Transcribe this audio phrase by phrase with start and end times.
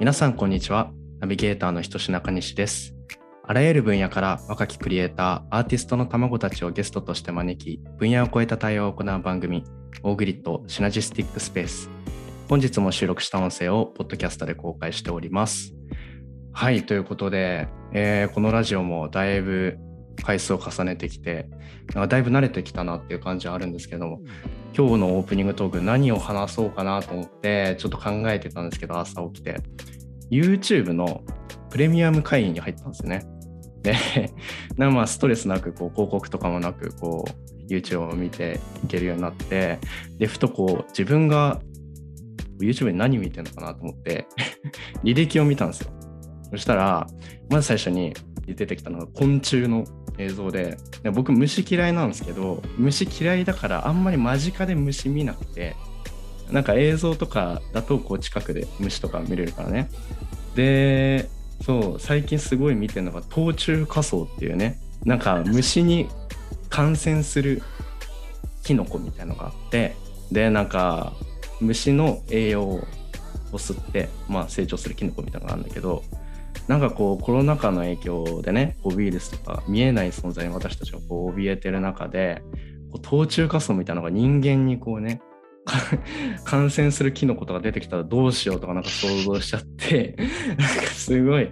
[0.00, 0.90] 皆さんこんにちは。
[1.18, 2.94] ナビゲーターのひとし中西です。
[3.44, 9.62] あらゆる分野から若きクリエイターアーティストの卵たちをゲストとして招き分野を超えた対話を行う番組
[10.02, 11.90] オーグリッドシナジスティックスペース。
[12.48, 15.74] 本日も収録した音声をポッドキャストで公開しております。
[16.54, 19.76] はいということで、えーこのラジオもだいぶ
[20.24, 21.50] 回数を重ねてきて
[21.94, 24.20] だいぶ慣れてきたなっていう感じはあるんですけども
[24.76, 29.60] 今日のオープニングトーク何を話そうかなと思ってちょっと考えてたんですけど朝起きて
[30.30, 31.22] YouTube の
[31.70, 33.24] プレミアム会員に入ったんですよね。
[33.82, 33.94] で、
[34.76, 39.78] まあストレスなくこう広告とかもなくこう YouTube を見ていけるようになって
[40.18, 41.60] でふとこう自分が
[42.60, 44.26] YouTube で何見てるのかなと思って
[45.02, 45.90] 履歴を見たんですよ。
[46.50, 47.06] そしたら
[47.48, 48.12] まず最初に
[48.46, 49.84] 出てきたのが昆虫の
[50.18, 50.78] 映像で。
[51.02, 55.76] で僕虫嫌いなんですけど虫嫌いだからあんまり間近で虫見なくて
[56.50, 59.88] なんか映像とかだとこう近くで虫とか見れるからね。
[60.54, 61.28] で
[61.62, 66.08] そう最近すごい見てるのが冬虫夏草っていうねなんか虫に
[66.68, 67.62] 感染する
[68.62, 69.96] キノコみたいのがあって
[70.30, 71.12] でなんか
[71.60, 72.86] 虫の栄養を
[73.52, 76.02] 吸って、まあ、成長するキノコみたいなのがあるんだけど
[76.68, 82.42] なんかこうコロナ禍の影響でねこうウイルスとか見えない存在に私たちがこう怯えてる中で
[82.90, 85.20] こう冬虫夏草みたいなのが人間にこうね
[86.44, 90.16] 感染するキノコとか出てきたらどうしようとかなんか想像しちゃって
[90.48, 91.48] なんかすごい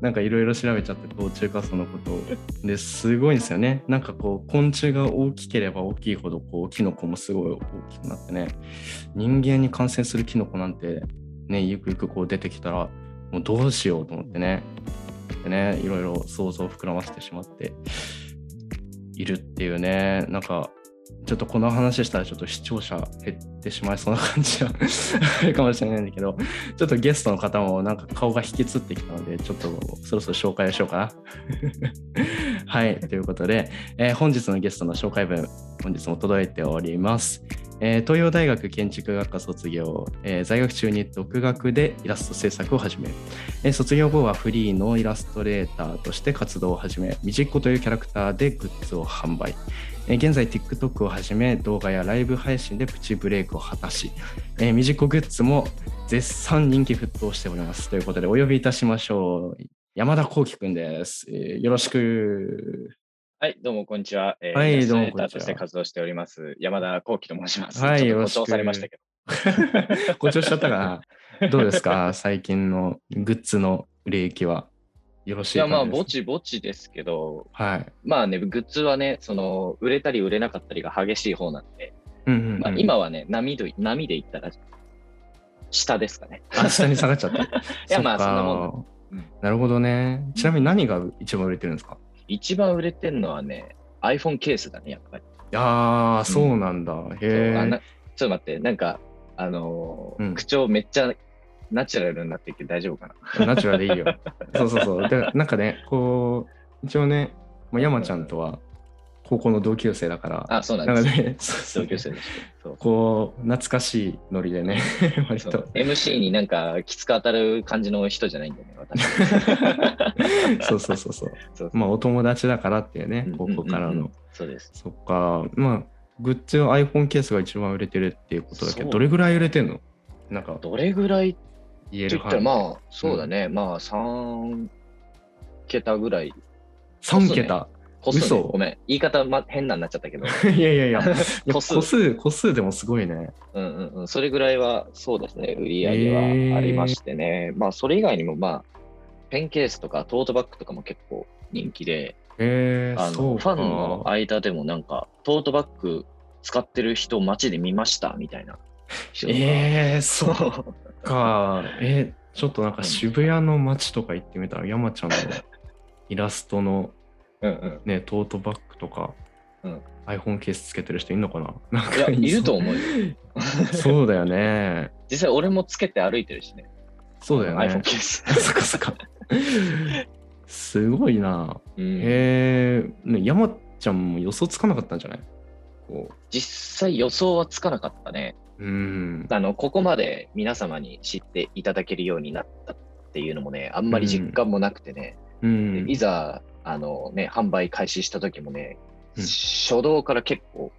[0.00, 2.20] なんかいろいろ調べちゃって冬虫夏草のことを。
[2.64, 3.84] ですごいんですよね。
[3.88, 7.58] なんかこう昆虫が大きければ大きいほどこうキノコもすごい大
[7.90, 8.48] きくなってね
[9.14, 11.02] 人間に感染するキノコなんて
[11.48, 12.90] ねゆくゆくこう出てきたら
[13.30, 14.62] もうどうしようと思ってね。
[15.44, 17.72] でねいろいろ想像を膨らませてしまって
[19.14, 20.26] いるっていうね。
[20.28, 20.70] なんか
[21.26, 24.70] ちょっとこの話したらちょっと視聴者減ってしまいそうな感じは
[25.42, 26.36] あるかもしれないんだけど
[26.76, 29.68] ちょっとゲストの方もなんか顔が引きつってきたのでちょっと
[30.02, 31.12] そろそろ紹介をしようかな。
[32.66, 35.46] はいということで、えー本日のゲストの紹介文
[35.82, 37.44] 本日も届いております。
[37.80, 43.08] えー東洋大学建築学科卒業、えー在学中に独学でイラスト制作を始め、
[43.64, 49.54] えー卒業後はフリーのイラストレーターとして活動を始め、みじっ子というキャラクターでグッズを販売。
[50.08, 54.10] えー現在 TikTok をはじめ動画やライブ配信でプチブレイクを果たし、
[54.58, 55.66] えー、みじっ子グッズも
[56.08, 57.88] 絶賛人気沸騰しております。
[57.88, 59.62] ということでお呼びいたしましょう。
[59.94, 62.99] 山田幸輝くんです、えーよろしく。
[63.42, 64.36] はい、どうもこんにちは。
[64.42, 67.82] えーはいどうもこんにちはとして活動しております、山田幸喜と申します。
[67.82, 69.02] はいよろしくされましたけど。
[70.18, 71.00] ご調子しちゃったか
[71.40, 72.12] などうですか？
[72.12, 74.68] 最近のグッズの売れ行きは。
[75.24, 77.86] よろしいいや、まあ、ぼちぼちですけど、かはい。
[78.04, 81.94] まあね、グッズはね、その、売れたり売れなかったりが激しい方なんで、
[82.26, 84.50] うんうんうんまあ、今はね、波で、波で言ったら、
[85.70, 86.42] 下ですかね。
[86.58, 87.42] あ、下に下がっちゃった。
[87.44, 87.48] い
[87.90, 90.24] やまあそんなもうんなるほどね。
[90.34, 91.96] ちなみに何が一番売れてるんですか？
[92.30, 95.22] 一番売れてんのはね、iPhone ケースだね、やっぱり。
[95.22, 96.94] いやー、そうなんだ。
[96.94, 97.80] へえ。
[98.16, 99.00] ちょっと待って、なんか、
[99.36, 101.12] あのーうん口調めっちゃ
[101.72, 103.46] ナチュラルになってきて大丈夫かな？
[103.46, 104.16] ナチュラルでいいよ。
[104.54, 105.08] そうそうそう。
[105.08, 106.46] で、なんかね、こ
[106.82, 107.32] う、一応ね、
[107.72, 108.58] まあ、山ちゃんとは
[109.30, 111.78] 高校の同級生だから、あ、そうなんです。
[111.78, 112.22] 同級生でし
[112.58, 112.62] た。
[112.64, 114.80] そうこう、懐かしいノリでね、
[115.30, 115.68] 割と。
[115.72, 119.04] MC になんかきつく当たる感じの人じゃないんだよね、私。
[120.66, 121.32] そうそうそうそう。
[121.54, 124.10] そうまあ、お友達だからっていうねうん、高校からの。
[124.32, 124.72] そうです。
[124.74, 125.82] そっか、まあ、
[126.18, 129.80] グッズは iPhone ケースが一番売れてるっていうことだけど、どれぐらい売れてんの？
[130.28, 131.36] なんかどれぐらい
[131.92, 132.68] 言える言ったら、範囲。
[132.70, 133.48] まあ、そうだね。
[133.48, 134.66] まあ、3
[135.68, 136.34] 桁ぐらい。
[137.02, 137.68] 3桁。
[138.00, 138.78] 個数ね嘘ごめん。
[138.88, 140.26] 言い方、ま、変なになっちゃったけど。
[140.50, 141.14] いやいやいや、 いや
[141.46, 143.30] 個個数数、個数でもすごいね。
[143.54, 144.08] うんうんうん。
[144.08, 145.56] それぐらいは、そうですね。
[145.58, 147.52] 売り上げはありましてね。
[147.56, 148.78] まあ、それ以外にも、まあ、
[149.28, 153.36] ペンケースとかトートバッグとかも結構人気で、えー、あの。
[153.36, 156.06] ファンの間でもなんか、トートバッグ
[156.42, 158.58] 使ってる人街で見ましたみたいな
[159.12, 159.34] 人が。
[159.38, 160.74] えー、そう。
[161.02, 161.64] か。
[161.80, 165.16] えー、ちょっとなんか渋谷の街とか行ってみたら、山ちゃんの
[166.08, 166.90] イラストの
[167.42, 167.80] うんうん。
[167.84, 169.12] ね、トートバッグとか、
[169.64, 171.54] うん iPhone ケースつけてる人いるのかな？
[171.82, 172.56] なんかいるとう。
[172.56, 172.80] 思うよ。
[173.72, 174.90] そうだよね。
[175.10, 176.68] 実際俺もつけて歩いてるしね。
[177.20, 177.80] そうだよ iPhone ね。
[177.84, 178.24] ケース。
[178.42, 178.94] そっかそっか。
[180.46, 181.60] すごいな。
[181.76, 185.20] うんへえ、ね、山ちゃんも予想つかなかったんじゃない？
[185.86, 188.34] こ実際予想はつかなかったね。
[188.58, 188.64] う。
[188.64, 189.26] うん。
[189.30, 192.76] あの、ここまで皆様に知っていただけるようになったっ
[193.12, 198.76] ていうのもね、あんまり実感もなくてね、うんでいざ、あのね、販売開始した時もね、
[199.16, 200.70] うん初動から結構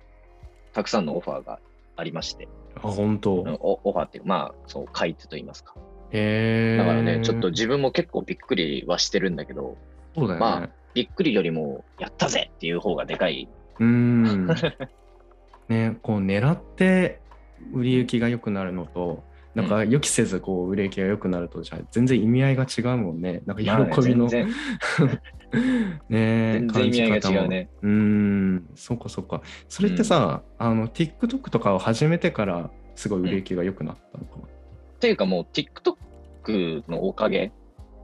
[0.74, 1.60] たくさんのオファーが
[1.98, 3.34] ありまして、あ、本当。
[3.34, 5.76] おオファーっていうか、まあ、そう、買い手と言いますか。
[6.12, 6.78] へえ。
[6.78, 9.78] だからね、ちょっと自分も結構びっくりはしてるんだけど、
[10.16, 10.40] そうだよね。
[10.40, 13.48] まあびっくりよりも、やったぜっていう方がでかい。
[13.80, 14.48] うーん。
[15.70, 17.22] ね、こう狙って
[17.74, 19.24] 売り行きが良くなるのと、
[19.56, 23.42] なんか予期せずこう売れ行きが良くなると、じゃあ全然意味合いが違うもんね。
[23.46, 24.48] なんか喜びの、全
[26.10, 27.70] ね然意味合いが違うね。
[27.82, 29.42] うーん、そっかそっか。
[29.68, 34.44] それってさ、あの TikTok とかを始めてからすごい売れ行きが良くなったのかな？
[34.46, 34.48] っ
[35.00, 37.52] ていうかもう TikTok のおかげ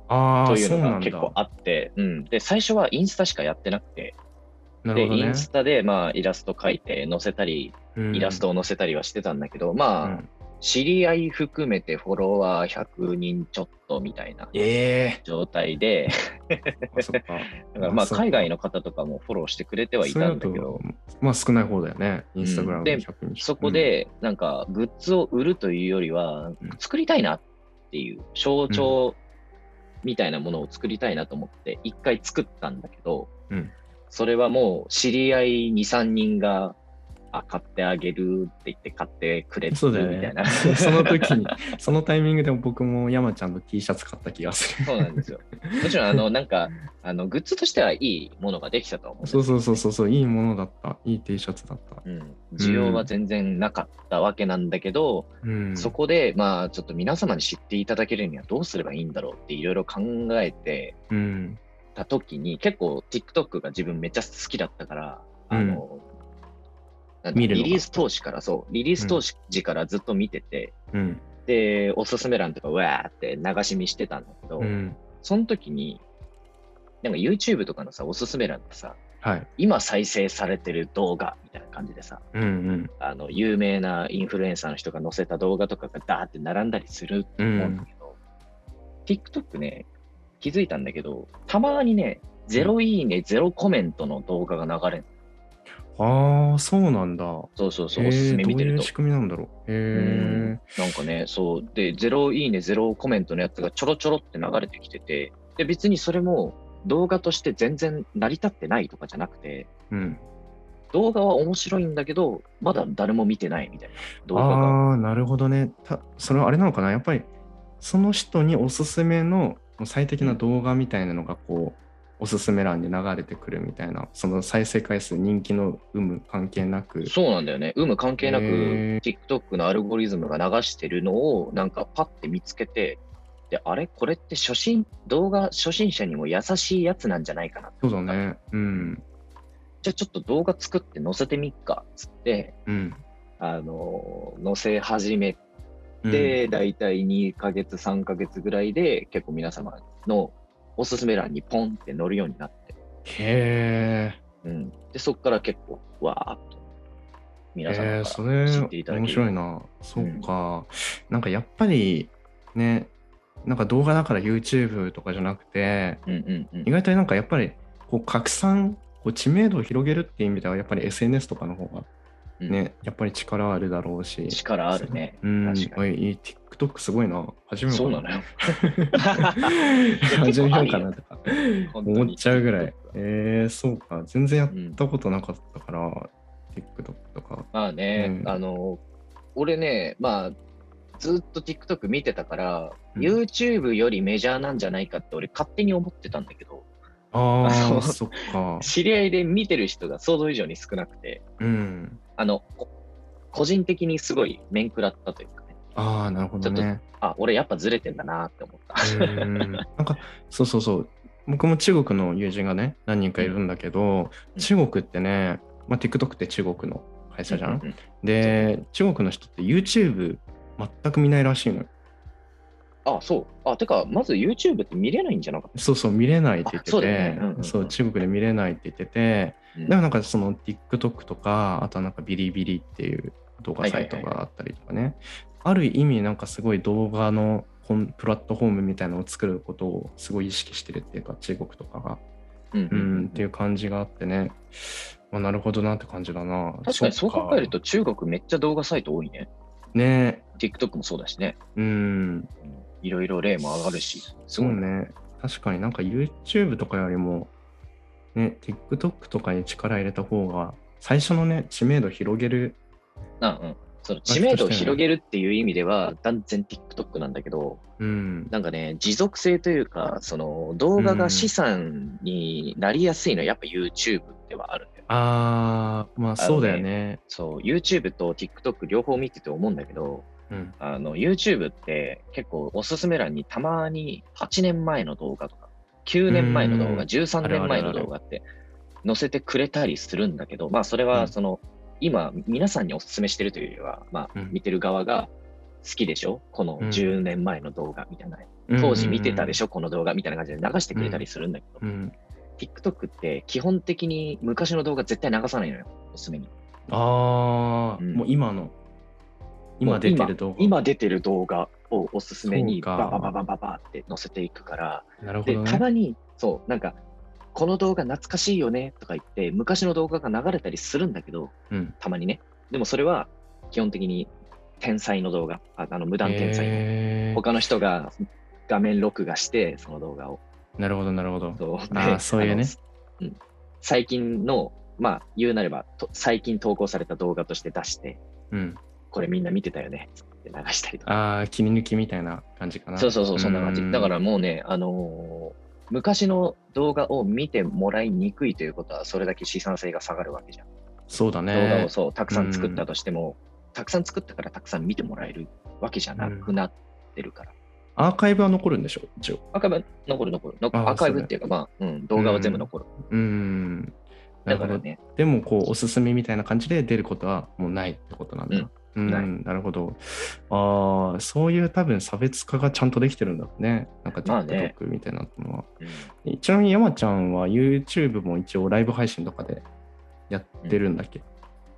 [0.09, 0.91] ああ、というの。
[0.91, 2.23] が結構あって、うん。
[2.25, 4.15] で、最初はインスタしかやってなくて、
[4.83, 5.35] で、ねイン。
[5.35, 10.29] スタでまあイラスト描いて載せたり、うんイラストを載せたりはしてたんだけど、うまあ、ん
[10.59, 16.09] 知り合い含めてフォロワー100人ちょっとみたいなえ状態で、
[16.49, 16.59] え
[16.97, 17.39] あそっか。
[17.75, 20.79] だからまあ海外の方とかもフォローしてくれてはいたんだけど、
[21.21, 22.25] まあ少ない方だよね。
[22.35, 23.41] インスタグラムで100人。
[23.43, 27.41] そこでなんかグッズを売るというよりはうん、作りたいなっ
[27.91, 29.15] ていう象徴
[30.03, 33.71] みたいなものを作りたいなと思って、一回作ったんだけど、うん。
[34.09, 36.75] それはもう知り合い2、3人が、
[37.31, 40.45] あ、買ってあげるって言って買ってくれるみたいな。
[40.75, 41.45] その時に、
[41.77, 44.85] そのタイミングでも僕も山ちゃんの T シャツ買った気がする。
[44.85, 45.39] そうなんですよ。
[45.83, 46.69] もちろん、あの、 なんか、
[47.03, 49.77] あの、グッズとしてはいいものができたと思うんですそうそうそうう。
[49.77, 50.97] そうそう、いいものだった。
[51.05, 52.01] いい T シャツだった。
[52.05, 55.77] うん、需要は全然なかったわけなんだけど、うん。
[55.77, 60.01] そこで、まあ、ちょっと皆様に知っていただけるにはどうすればいいんだろうっていろいろ考
[60.41, 61.57] えてうん。
[61.97, 65.75] た時に、結構 TikTok が自分めっちゃ好きだったから、あの、なん
[67.31, 71.21] リリース当時からそう、リリース当時からずっと見てて、うん。
[71.45, 74.95] で、おすすめ欄とかわーって流し見してたんだけど、うん。
[75.21, 76.01] その時に、
[77.03, 79.47] なんか YouTube とかのさ、おすすめ欄ってさ、はい。
[79.57, 82.89] 今再生されてる動画みたいな感じでさ、うんうん。
[82.99, 88.15] あの、有名なインフルエンサーの人が載せた動画とかがダーって並んだりすると思うんだけど、
[89.05, 89.85] TikTok ね、
[90.39, 95.05] 気づいたんだけど、たまにね、ゼロいいね、ゼロコメントの動画が流れる。
[95.99, 97.25] ああ、そうなんだ。
[97.55, 98.93] そうそうそう、おすすめ見てるとどういう仕。
[98.93, 99.71] 組みなんだろう？
[99.71, 100.81] へうんえ。
[100.81, 101.69] なんかね、そう。
[101.73, 106.53] で、ゼロいいね、ゼロコメントのやつがちょろちょろって流れてきてて、で、別にそれも
[106.85, 110.17] 動画として全然成り立ってないとかじゃなくて、うん。
[110.93, 113.95] 動画は面白いんだけど、まだ誰も見てないみたいな
[114.27, 114.55] 動画が。
[114.55, 115.71] ああ、なるほどね。
[115.83, 116.91] たそれはあれなのかな？
[116.91, 117.23] やっぱり、
[117.79, 121.86] その人におすすめの最適な動画みたいなのが、こう、
[122.19, 127.07] おすすめ欄に流れてくるみたいな、その再生回数、人気の有無関係なく。
[127.07, 127.73] そうなんだよね。
[127.75, 132.97] 有無関係なく、へ TikTok のアルゴリズムが流してるのを、なんかパッて見つけて、
[133.49, 133.87] で、あれ？
[133.87, 137.71] これって初心、動画初心者にも優しいやつなんじゃないかな。
[137.81, 138.37] そうだね。
[138.51, 139.03] うん。
[139.83, 142.93] じゃあちょっと動画作って載せてみっか、つって、うん。
[143.39, 145.37] あの、載せ始め
[146.03, 149.77] うんて、だいたい2ヶ月、3ヶ月ぐらいで、結構皆様
[150.07, 150.31] の
[150.77, 152.75] おすすめ欄にポンって載るようになって、
[153.05, 154.21] へえ。
[154.45, 154.69] うん。
[154.93, 156.57] で、そこから結構、わーっと、
[157.55, 159.11] 皆様えー、かそれら知っていただけ面る。
[159.13, 159.61] 白いな。
[159.81, 160.65] そうか。
[161.09, 162.09] なんかやっぱり
[162.55, 162.87] ね、
[163.45, 166.71] なんか動画だから YouTube とかじゃなくて、うんうんうん意。
[166.71, 167.51] 外となんかやっぱり
[167.89, 171.85] こう拡散、こう知名度を広げるっていう意味ではやっぱり SNS とかの方がうん
[172.39, 174.27] ね、やっぱり力あるだろうし。
[174.27, 175.17] 力あるね。
[175.23, 177.25] うん、確かおいいい TikTok すごいな。
[177.47, 178.21] 始めそうなのよ。
[180.25, 181.19] 始めようかなとか
[181.73, 182.73] 思っちゃうぐらい。
[182.93, 184.03] えー、そうか。
[184.05, 186.09] 全然やっうんたことなかったから、
[186.55, 187.45] TikTok とか。
[187.53, 188.77] まあね、うんあの、
[189.35, 190.31] 俺ね、まあ、
[190.99, 196.63] ずっと TikTok 見てたから、うん YouTube よりメジャーなんじゃないかって俺勝手に思ってたんだけど、
[197.11, 197.45] あ
[197.77, 198.59] あ、そっか。
[198.61, 201.99] 知り合いで見てる人が想像以上に少なくて、うん。
[202.17, 202.67] あの、こ
[203.31, 206.81] 個人的にすごい面食らったというかね、ああ、なるほどね。
[206.99, 209.05] あ、俺やっぱずれてんだなって思った。
[209.05, 209.97] うんなんか、
[210.29, 210.89] そうそうそう。
[211.27, 216.81] 僕も中国の友人がね、何人かいるんだけど、うん中国ってね、まあ、TikTok って中国の
[217.15, 217.51] 会社じゃん？
[217.51, 220.17] うんうんで、中国の人って YouTube
[220.83, 221.65] 全く見ないらしいのよ。
[222.85, 223.49] あ、そう。
[223.49, 234.95] あ、てか、まず YouTube って見れないんじゃなかっそうそう、見れないって言ってあそうねて、うんうん中国で見れないって言ってて、た、うんでもなんかその TikTok とか、あとはなんかビリビリっていう動画サイトがあったりとかね、
[235.43, 237.45] ある意味なんかすごい動画の
[237.97, 241.97] プラットフォームみたいなのを作ることをすごい意識してるっていうか、中国とかが。
[242.53, 244.31] ううんうんっていう感じがあってね、
[245.11, 246.53] まあ、なるほどなって感じだな。
[246.63, 247.59] 確かにそう考えると。
[247.59, 249.29] と中国めっちゃ動画サイト多いね。
[249.73, 251.37] ね TikTok もそうだしね。
[251.55, 252.27] うん、
[252.81, 254.01] いろいろ例も上がるし。
[254.27, 254.55] すごいね。
[254.55, 254.91] そうね。
[255.21, 257.27] 確かになんか YouTube とかよりも、
[258.17, 262.55] ね、TikTok とかに力入れた方が、最初のね、知名度広げる
[263.21, 263.55] あうん。
[263.83, 268.27] その知名度を広げるっていう意味では、断然 TikTok なんだけど、うん。
[268.31, 274.85] なんかね、持続性というか、その動画が資産になりやすいのはやっぱ YouTube ではあるんだよ。
[274.89, 276.99] ああ、まあそうだよね。
[277.07, 280.53] そう、YouTube と TikTok 両方見てて思うんだけど、うん。
[280.59, 285.46] あの YouTube って結構おすすめ欄にたまに8年前の動画とか、
[285.87, 288.21] 9年前の動画、うん13年前の動画って
[288.85, 291.39] 載せてくれたりするんだけど、まあそれうんはその、
[291.79, 295.07] 今皆さんにおすすめしてるというよりは、まあうん見てる側が
[295.63, 296.21] 好きでしょ？
[296.31, 298.17] このうん10年前の動画みたいな。
[298.61, 299.45] 当時見てたでしょ？
[299.45, 301.91] ょこの動画みたいな感じで流してくれたりするんだけど、うん。
[302.37, 306.29] TikTok って基本的に昔の動画絶対流さないのよ、おすすめに。
[306.69, 308.51] ああ、うんもう今の。
[309.59, 310.35] 今出てる動画。
[310.37, 315.51] 今今出てる動画をおすすめにババババババって載せていくから、で、なるほどね。
[315.51, 316.75] たまに、そう、なんか、
[317.33, 321.73] この動画懐かしいよねとか言って、昔の動画が流れたりするんだけど、うん。
[321.79, 322.19] たまにね。
[322.51, 323.07] でもそれは
[323.51, 324.07] 基本的に
[324.59, 326.47] 天才の動画、ああの無断天才
[327.09, 327.13] の。
[327.15, 327.91] 他の人が
[328.47, 330.19] 画面録画して、その動画を。
[330.57, 331.35] なるほど、なるほど。
[331.37, 332.45] そうあーそういうね
[333.01, 333.15] うん
[333.61, 337.99] 最近の、まあ、言うなればと、最近投稿された動画として出して、
[338.31, 338.55] うん。
[338.97, 339.89] これみんな見てたよね
[340.19, 340.93] って流したりとか。
[340.93, 342.77] ああ、切り抜きみたいな感じかな。
[342.77, 343.61] そうそうそう、そんな感じ。
[343.61, 350.47] うだからもうね、あのー昔の動画を見てもらいにくいということは、それだけ資産性が下がるわけじゃん。
[350.87, 351.67] そうだ動画ねを。
[351.67, 353.17] そう、たくさん作ったとしても、
[353.51, 355.27] たくさん作ったからたくさん見てもらえる
[355.59, 356.51] わけじゃなくなっ
[356.95, 357.33] てるから。
[357.75, 358.87] アーカイブは残るんでしょ？
[358.97, 359.19] 一応。
[359.33, 360.37] アーカイブは残る残る。
[360.41, 362.65] アーカイブっていうか、まあ、うん、動画は全部残る。
[362.89, 363.73] うん。
[364.23, 364.47] なるほど。
[364.47, 368.37] だからね、でも、こう、おすすめみたいな感じで出ることはもうないってことなんだ。
[368.37, 369.75] うん、ないなるほど。
[370.29, 373.67] ああ、そういう多分差別化がちゃんとできてるんだろうね。
[373.83, 375.43] なんかまあね TikTok みたいなのは。
[375.59, 375.63] う
[376.09, 379.43] んちなみに山ちゃんは YouTube も一応ライブ配信とかで
[380.09, 381.01] やってるんだっけ、い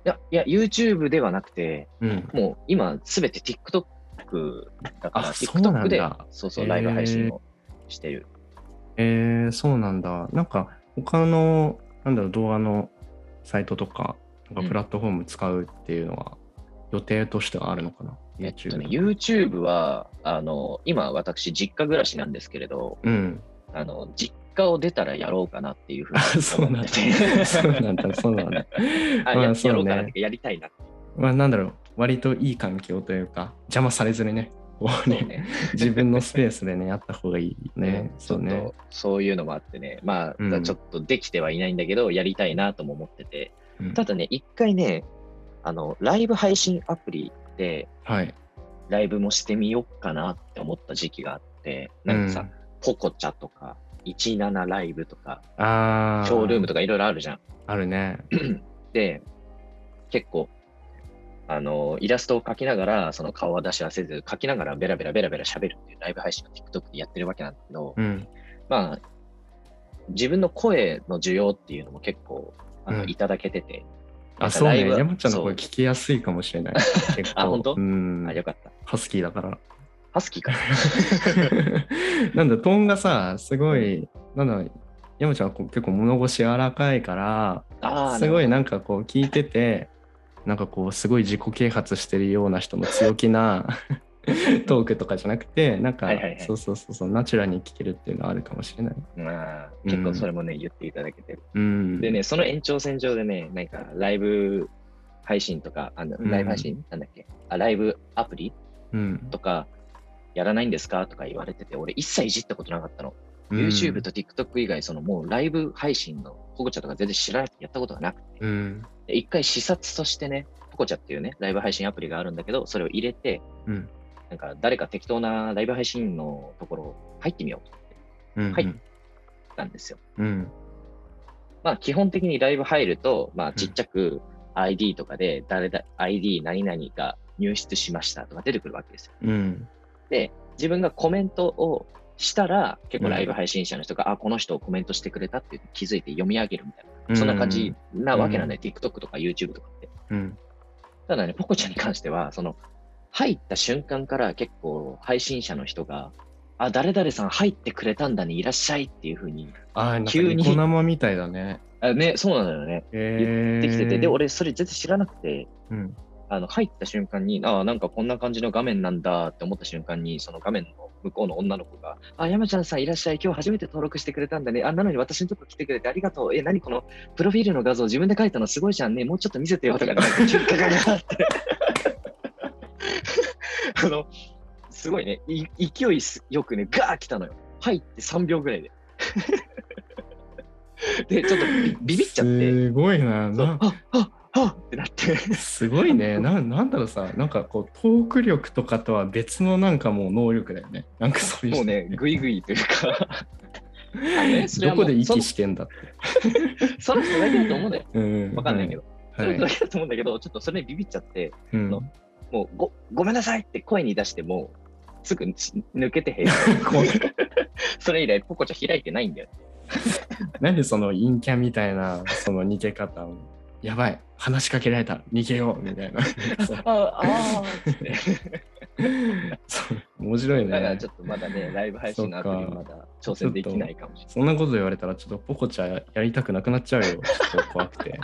[0.04, 3.84] や、いや、YouTube ではなくて、うん、もう今すべて TikTok
[5.02, 7.40] だから、TikTok で、そうそう、ライブ配信を
[7.88, 8.26] してる。
[8.96, 10.28] えー、そうなんだ。
[10.32, 12.90] なんか他の、なんだろう、動画の
[13.44, 14.16] サイトとか、
[14.50, 16.36] なんかプラットフォーム使うっていうのは
[16.92, 23.40] 予定としてはあるのかな、えっ ?YouTube とね、YouTube は、あの、今私実家暮らしなんですけれど、うん。
[23.72, 26.88] あの、実家を出たらやろうかなっていうふうあ、にそうなんだ。
[27.44, 28.66] そうなんだ、そうなんだ。
[29.24, 30.68] あまあやそうねやろうかなってやりたいな。
[31.16, 35.44] まあ、なんだろう、割といい環境というか、邪魔されずにね、こうね。
[35.74, 38.10] 自分のスペースでね、やった方がいいね。
[38.18, 38.74] ちょっそうねと。
[38.88, 45.04] そういうのもあってね、まあ、うんちょっとできてはいないんだけど、やりたいなとも思ってて、うんただね、一回ね、
[45.62, 48.34] あの、ライブ配信アプリではい。
[48.88, 52.50] ライブもしてみようかなって思った時期があって、なんかさ、うん
[52.80, 56.26] ポコチャとか、17ライブとか、ああ。
[56.26, 57.40] ショールームとかいろいろあるじゃん。
[57.66, 58.18] あるね。
[58.92, 59.22] で、
[60.10, 60.48] 結構、
[61.46, 68.26] あの、イラストを描きながら、その顔は出し合わせず、描きながらベラベラベラベラ喋るっていうライブ配信を TikTok でやってるわけなんだけど、うん。
[68.68, 68.98] まあ、
[70.08, 72.54] 自分の声の需要っていうのも結構、
[72.86, 73.84] あの、うんいただけてて、な
[74.40, 74.88] あ、そうね。
[74.88, 76.74] 山ちゃんの声聞きやすいかもしれない。
[77.16, 77.40] 結構。
[77.40, 77.74] あ本当？
[77.74, 78.32] うんあ、。
[78.32, 78.70] よかった。
[78.84, 79.58] ハスキーだから。
[80.12, 80.58] ハスキーかな。
[82.34, 84.70] なんだ、トーンがさ、すごい、なんだ
[85.18, 89.88] 山ちゃんはこう結構物腰柔らかいから、すごいななんかこう聞いてて、
[90.46, 93.78] なんかこうすごい自己啓発してるような人の強気な
[94.66, 98.94] トークとかじゃなくて、なんかはいはいはいそうそうそうそう、ナチュラルに聞けるっていうのはあるかもしれない。
[99.16, 101.40] まあ結構それもね、言っていただけてる。
[101.54, 102.00] うん。
[102.00, 104.68] でね、その延長線上でね、なんかライブ
[105.24, 107.26] 配信とか、あのうんライブ配信、なんだっけ？
[107.48, 108.52] あ、ライブアプリ？
[108.92, 109.66] うん、とか、
[110.34, 111.06] やらないんですか？
[111.06, 113.10] とか言われてて、俺一切いじったことなかったの。
[113.10, 118.82] うん YouTube と TikTok 以外、そのもうライブ配信のポコチャとか全然知らなくてやったことがなくて、うん。
[119.08, 123.88] で一回視察としてね、ポコチャっていうね、ライブ配信アプリがあるんだけど、それを入れて、うん。
[124.30, 127.96] なんか誰か適当なライブ配信のところ入ってみようと思って
[128.36, 128.52] うん。
[128.52, 128.80] はい
[129.60, 129.98] たんですよ。
[130.18, 130.50] うん。
[131.62, 134.22] まあ基本的にライブ入ると、まあちっちゃく
[134.54, 139.12] ID とかで誰だ、ID 何々が入室しましたとか出てくるわけですよ。
[139.22, 139.68] うん。
[140.08, 149.88] で、自分がコメントをしたら、結構ライブ配信者の人が、あ、この人コメントしてくれたって気づいて読み上げるみたいな、そんな感じなわけなんだよ、TikTok とか YouTube とかって。
[150.10, 150.38] うん。
[151.08, 152.56] ただね、ポコちゃんに関しては、その、
[153.10, 156.12] 入った瞬間から結構配信者の人が、
[156.58, 161.60] あ、誰々さん入ってくれたんだね、いらっしゃいっていうふうに、あ急にニコ生みたいだね。
[161.80, 162.84] あね、そうなのよね。
[162.92, 165.96] えできてて、で、俺それ全然知らなくて、うん。
[166.28, 170.70] あの、入った瞬間に、ああ、なんかこんな感じの画面なんだって思った瞬間に、その画面の
[171.02, 174.62] 向こうの女の子が、あ、山ちゃんさんいらっしゃい、今日初めて登録してくれたんだね。
[174.62, 176.34] あ、なのに私のとこ来てくれてありがとう。
[176.34, 176.84] え、何この
[177.16, 179.04] プロフィールの画像自分で描いたのすごいじゃんね。
[179.04, 180.10] もうちょっと見せてよとか、なんか
[180.50, 181.26] ガガガって。
[183.84, 184.06] あの、
[184.70, 185.98] すごいね、い勢い
[186.30, 187.32] よくね、ガー来たのよ。
[187.60, 188.70] 入って3秒ぐらいで。
[191.08, 192.50] で、ちょっとビビビっちゃって。
[192.50, 193.30] すごいな。
[193.30, 195.16] なあああってなって。
[195.34, 196.18] すごいね。
[196.18, 200.86] ななんだろうさ、なんかこう、トーク力とかとは別のなんかもう能力だよね。
[200.98, 203.08] なんかそういう人もうね、ぐいぐいというか
[203.92, 205.74] あねどこで息してんだって。
[206.78, 207.84] その人だけだと思うんだよ。
[207.92, 208.84] うんわかんないけど。
[209.16, 209.38] そはい。
[209.38, 211.82] の人だけだと思うんだけど、ちょっとそれにビビっちゃって、うんの
[212.30, 214.50] もうごごめんなさいって声に出しても、
[215.02, 216.88] すぐ抜けて部屋怖い
[217.78, 219.28] それ以来、ポコちゃん開いてないんだよ。
[220.40, 223.16] なんでその陰キャみたいなその逃げ方を
[223.62, 226.02] やばい話しかけられた逃げようみたいな。
[226.46, 227.42] そうああ
[229.98, 230.50] 面白いね。
[230.50, 234.12] だからちょっとまだね、ライブ配信のアプリまだ挑戦できないかもしれない。
[234.12, 236.88] そんなこと言われたらちょっとポコちゃんやりたくなくなっちゃうよ。
[237.32, 238.00] ちょっと怖くて。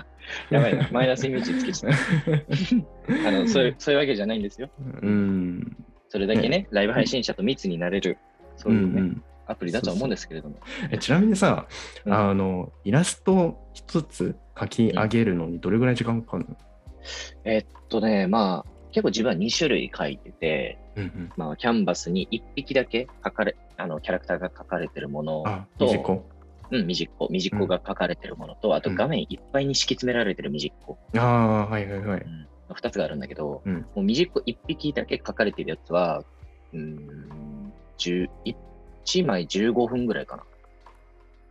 [0.50, 3.28] やばいな、マイナスイメージつけちゃった。
[3.28, 4.68] あのそういうそういうわけじゃないんですよ。
[5.02, 5.76] うん。
[6.08, 8.18] それだけね、ライブ配信者と密になれる、
[8.56, 10.56] そういうね、んんアプリだとは思うんですけれども。
[10.90, 11.66] えちなみにさ、
[12.04, 12.12] うん。
[12.12, 16.56] あのイラスト一つ描き上げるのにどれぐらい時間かかるの、
[17.44, 26.20] えっとね、まあ、結構自分は2種類書いてて、うんうん、まあ、キャンバスに1匹だけ書かれ、あの、キャラクターが書かれてるものあと、短い。
[26.72, 28.96] うん、ミジッコ、ミジッコが書かれてるものと、あとうん。
[28.96, 32.20] 画面いっぱいに敷き詰められてるミジッコ、ああはいはいはい。
[32.20, 33.75] うん、2つがあるんだけど、うん。
[33.75, 36.25] もうミジッコ1匹だけ書かれてるやつは、
[36.72, 38.28] うーん、10
[39.06, 40.42] 1枚15分ぐらいかな。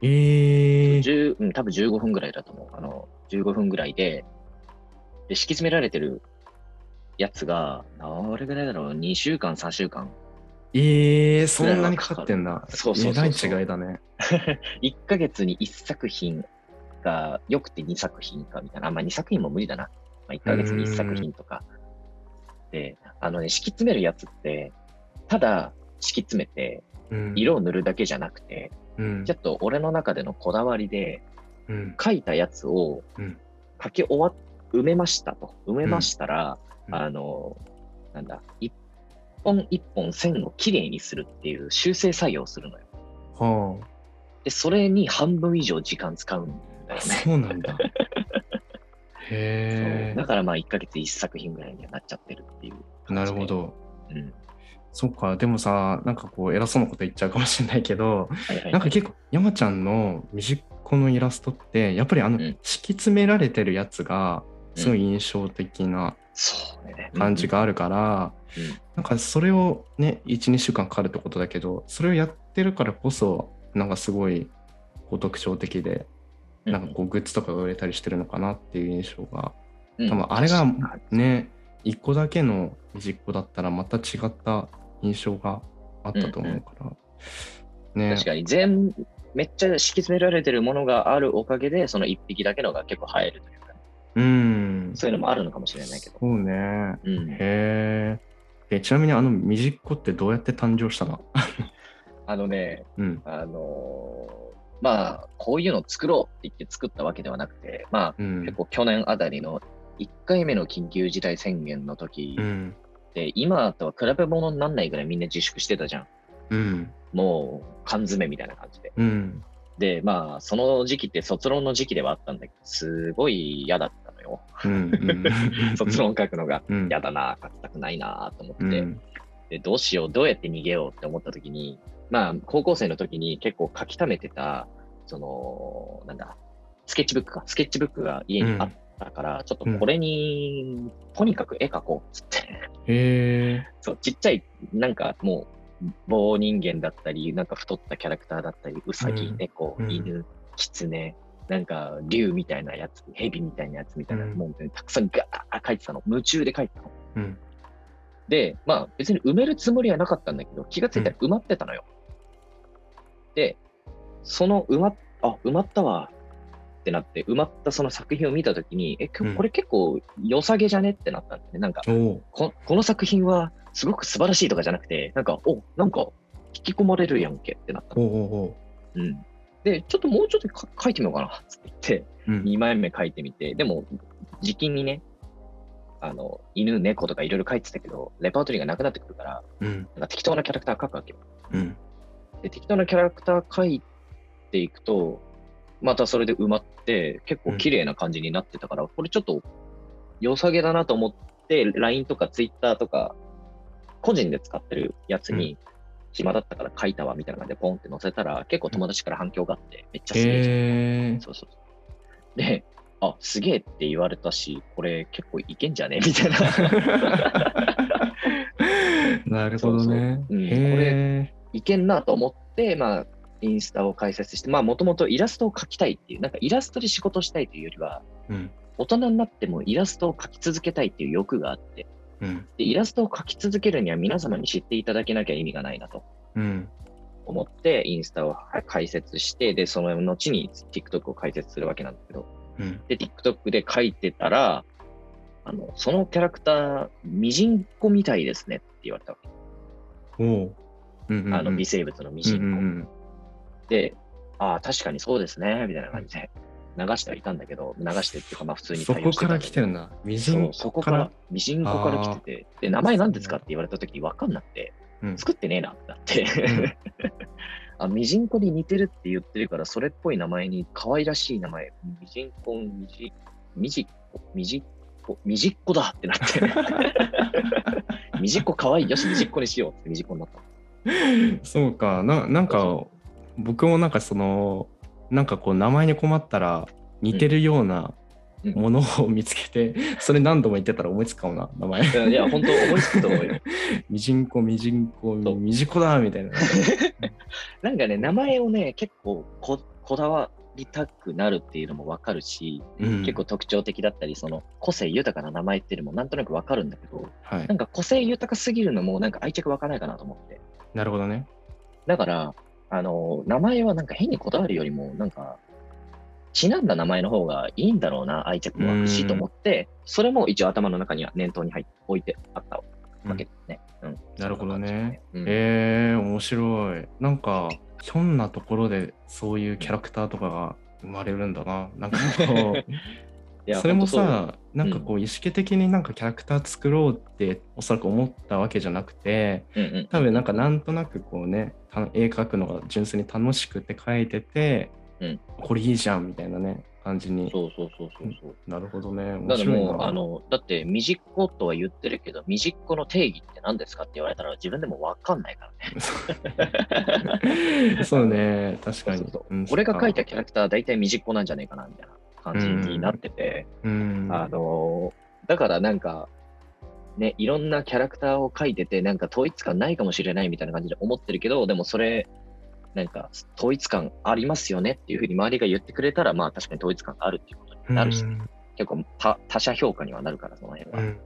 [0.01, 2.75] えー、10うん、多分15分ぐらいだと思う。
[2.75, 4.25] あの、15分ぐらいで、
[5.27, 6.21] で、敷き詰められてる
[7.17, 10.09] やつが、どれぐらいだろう ?2 週間、3週間。
[10.73, 14.01] えー、そんなにかかってんだそうそうそうそうえらい違いだね
[14.83, 16.43] 1ヶ月に1作品
[17.01, 18.89] が、よくて2作品かみたいな。
[18.89, 19.83] あ、まあ2作品も無理だな。
[19.83, 19.89] ま
[20.29, 21.63] あ1ヶ月に1作品とか。
[22.71, 24.73] で、あのね、敷き詰めるやつって、
[25.27, 31.21] ただ敷き詰めて、うん色を塗るだけじゃなくて、うんちょっと俺の中でのこだわりで、
[31.67, 33.37] うん書いたやつをうん
[33.83, 34.33] 書き終わっ、
[34.71, 35.53] 埋めましたと。
[35.67, 37.57] 埋めましたら、うんあの、
[38.13, 38.71] なんだ、一
[39.43, 42.85] 本一本線をきれいにするっていう修正作業をするのよ。
[43.37, 43.77] は
[44.43, 46.55] で、それに半分以上時間使うんだ
[46.89, 47.01] あよね。
[47.01, 47.75] そうなんだ
[49.29, 53.13] へえだからまあ1ヶ月1作品ぐらいにはなっちゃってるっていう。
[53.13, 53.45] なるほ。
[53.45, 53.73] ど
[54.09, 54.33] うん。
[54.95, 58.71] そっかでもさなんかこう偉そうなこと言っちゃうかもしれないけどはいはい。
[58.71, 64.43] なんか結構山ちゃんのミジッコのイラストってやっぱりあのうん敷き詰められてるやつが
[64.75, 66.15] すごい印象的な。
[67.17, 74.49] 感じがあるから、うんなんかそれをね12週間かかるってことだけどそれをやってるからこそなんかすごい
[75.09, 76.05] こう特徴的で
[76.65, 76.73] うん。
[76.73, 79.53] なんかこうグッズとかが売れたりしてるのかなっていう印象が
[79.97, 80.65] うん、多分あれが
[81.11, 81.49] ね
[81.85, 84.67] 1個だけの実行だったらまた違った
[85.05, 85.61] 印象が
[86.03, 86.91] あったと思うから、
[87.95, 88.13] ね。
[88.13, 88.93] 確かに全、
[89.33, 93.65] めっちゃ敷き詰められてるものがあるおかげで、その1匹だけのが結構映えるというか、
[94.15, 94.91] うん。
[94.95, 96.17] そういうのもあるのかもしれないけど。
[96.19, 96.99] そうね。
[97.03, 97.29] うん。
[97.31, 98.19] へえ
[98.71, 101.23] えちなみにあのミジッコってどうやって誕生したの？
[102.27, 103.21] あのね、うん。
[103.25, 108.41] あのーまあ、こういうの作ろうって言って作ったわけではなくて、まあ、うん。
[108.41, 109.61] 結構去年あたりの
[109.99, 112.75] 1回目の緊急事態宣言の時うん
[113.15, 116.07] で、今とは比べ物にならないぐらいみんな自粛してたじゃん。
[116.51, 116.91] うん。
[117.13, 118.91] もう缶詰めみたいな感じで。
[118.97, 119.43] うん。
[119.79, 124.41] で、まあ、その時期って卒論の時期ではあったんだけど、すごい嫌だったのよ。
[125.77, 126.87] 卒論書くのがうん。
[126.89, 129.01] 嫌だな、書きたくないなと思って、うん。
[129.49, 134.67] で、どうしよう、どうやって逃げようって思った時に、まあ、高校生の時に結構書き溜めてた、
[135.07, 136.35] その、なんだ、
[136.85, 142.37] スケッチブックか、スケッチブックが家にあったから、ちょっとこれに、とにかく絵描こうっつって、
[142.87, 145.47] へえ そう、ちっちゃい、なんかも
[145.81, 149.91] う、棒人間だったり、なんか太ったキャラクターだったり、うん猫、うん。
[149.91, 151.15] 犬、キツネ、
[151.47, 154.33] なんか竜みたいなやつ、蛇みたいなやつみたいな、うん。
[154.35, 156.01] もうね、たくさんガーッ描いてたの。
[156.07, 156.91] 夢中で描いてたの。
[157.15, 157.37] うん。
[158.27, 161.83] で、まあ別に埋めるつもりはなかったんだけど、気がついたら埋まってたのよ。
[163.35, 163.57] で、
[164.23, 166.09] その埋まっ、あ、埋まったわ
[166.85, 169.35] ってなって、埋まったその作品を見たときに、え、うん。
[169.35, 171.57] これ結構良さげじゃねってなったんだね。
[171.57, 176.09] なんか、ここの作品はすごく素晴らしいとかじゃなくて、なんか、お、なんか
[176.53, 177.95] 引き込まれるやんけってなった
[178.93, 179.25] うん。
[179.63, 182.43] で、ちょっともうちょっとか書いてみようかなって言って、うん。
[182.43, 183.83] 2枚目書いてみて、でも、
[184.41, 185.01] 時期にね、
[186.01, 189.73] あの、犬、猫とかいろいろ書いてたけど、レパートリーがなくなってくるから、うん。
[189.73, 191.17] なんか適当なキャラクター書くわけよ。
[191.51, 191.75] うん。
[192.43, 193.81] で、適当なキャラクター書い
[194.51, 195.21] ていくと、
[195.85, 199.43] またそれで埋まって、結構綺麗な感じになってたから、これちょっと
[200.19, 201.13] 良さげだなと思っ
[201.47, 203.15] て、LINE とか Twitter とか
[204.01, 205.57] 個人で使ってるやつに、
[206.11, 211.57] 暇だったから書いたわみたいな感じでポンって載せたら、結構友達から反響があって、めっちゃすげえそうそうそ
[212.35, 212.39] う。
[212.39, 212.65] で、
[213.01, 215.99] あ、すげえって言われたし、これ結構いけんじゃね？
[216.03, 216.37] みたいな。
[219.27, 219.83] なるほどね。
[219.83, 219.95] そうそう。
[219.95, 220.47] うん。
[220.49, 223.05] へいけんなと思って、まあ、
[223.41, 228.51] インスタを開設して、まあ、もともとイラストを描きたいっていう、なんかイラストで仕事したいというよりは、ーうん。
[228.77, 231.87] 大人になってもイラストを描き続けたいっていう欲があって、
[232.21, 232.47] うん。
[232.57, 236.03] でイラストを描き続けるには皆様に知っていただけなきゃ意味がないなと
[236.35, 236.67] うん。
[237.25, 238.35] 思って、インスタを
[238.67, 242.25] 開設して、で、その後に TikTok を開設するわけなんだけど、
[242.59, 242.81] うん。
[242.87, 244.63] で、TikTok で書いてたら、
[245.43, 250.23] あの、そのキャラクター、ミジンコみたいですねって言われたわけ。
[250.23, 250.55] おう。
[251.07, 252.43] うんうんうんあの、微生物のミジンコ。
[252.43, 252.94] うんうんで、
[254.37, 256.29] ああ、確かにそうですね、みたいな感じで
[256.77, 259.89] 流してはいたんだけど、流してっていうか、まあ普通にそこから来てるんな。
[260.03, 265.17] みじんそう、そこから、ミジンコから来てて、で、名前何ですかって言われたとき分かんなくて、うん。
[265.17, 266.77] 作ってねえなってなって、ん。
[267.79, 273.13] あ、ミジンコに似てるって言ってるから、それっぽい名前に可愛らしい名前、ミジンコ、ミジ、
[273.55, 274.63] ミジッコ、ミジッ
[275.05, 276.41] コ、ミジッコだってなって、
[278.19, 280.41] ミジッコ可愛い、よし、ミジッコにしようってミジッコになった。
[281.43, 282.03] そうか。
[282.03, 282.85] ななんか
[283.37, 284.67] 僕もなんかその
[285.09, 286.67] なんかこう名前に困ったら
[287.01, 287.93] 似てるような
[288.43, 288.53] うん。
[288.53, 292.09] ものを見つけて、それ何度も言ってたら思いつくかもな名前。
[292.09, 293.35] いや、本当思いつくと思うよ。
[293.89, 295.35] みじんこみじんこそう。
[295.35, 296.31] みじこだみたいな。
[297.63, 302.99] なんかね、名前をね、結構ここだわりたくなるっていうのもわかるし、うん。
[302.99, 307.47] 結構特徴的だったり、その個性豊かな名前っていうのもなんとなくわかるんだけど、はい。
[307.47, 310.39] なんか個性豊かすぎるのもなんか愛着湧かないかなと思って。
[310.73, 311.25] なるほどね。
[311.87, 312.35] だから、
[312.69, 315.37] あの、名前はなんか変にこだわるよりも、なんか、
[316.33, 322.61] ちなんだ名前の方がいいんだろうな、愛着湧くしと思って、それも一応頭の中には念頭に入って置いてあった
[323.05, 323.59] わけですね。
[323.83, 323.99] うん。
[324.17, 325.01] なるほどね。
[325.13, 325.25] うん。
[325.27, 326.87] えー、面白い。
[326.99, 327.49] なんか
[327.81, 331.69] ひょんなところでそういうキャラクターとかが生まれるんだな。
[331.77, 331.97] なんか
[332.27, 332.65] こう
[333.53, 339.87] それもさなんかこう意識的になんかキャラクター作ろうっておそらく思ったわけじゃなくてうんうん。
[339.91, 345.19] 多分なんかなんとなくこうねた絵描くのが純粋に楽しくて描いてて、うん。
[345.41, 347.29] これいいじゃんみたいなね感じに。
[347.31, 348.35] そうそうそうそうそう。
[348.49, 349.13] なるほどね。
[349.15, 349.87] 面白いな。
[349.87, 355.49] あの、だって、みじっことは言ってるけど、みじっこの定義って何ですかって言われたら自分でもわかんないか
[356.37, 356.45] ら
[357.75, 357.81] ね。
[357.83, 358.59] そうね。
[358.63, 359.03] 確かに。
[359.51, 361.95] 俺が描いたキャラクターは大体みじっこなんじゃないかな、みたいな
[362.33, 364.09] 感じになってて、うん。
[364.11, 364.93] あの、
[365.27, 366.09] だからなんか、
[366.97, 372.07] ね、いろんなキャラクターを描いてて、なんか統一感ないかもしれないみたいな感じで思ってるけど、でもそれ、
[372.73, 378.29] なんか統一感ありますよねっていうふうに周りが言ってくれたら、まあ確かに統一感があるっていうことになるし、うん。
[378.57, 380.79] 結構他他者評価にはなるから、その辺は。
[380.79, 380.97] うん。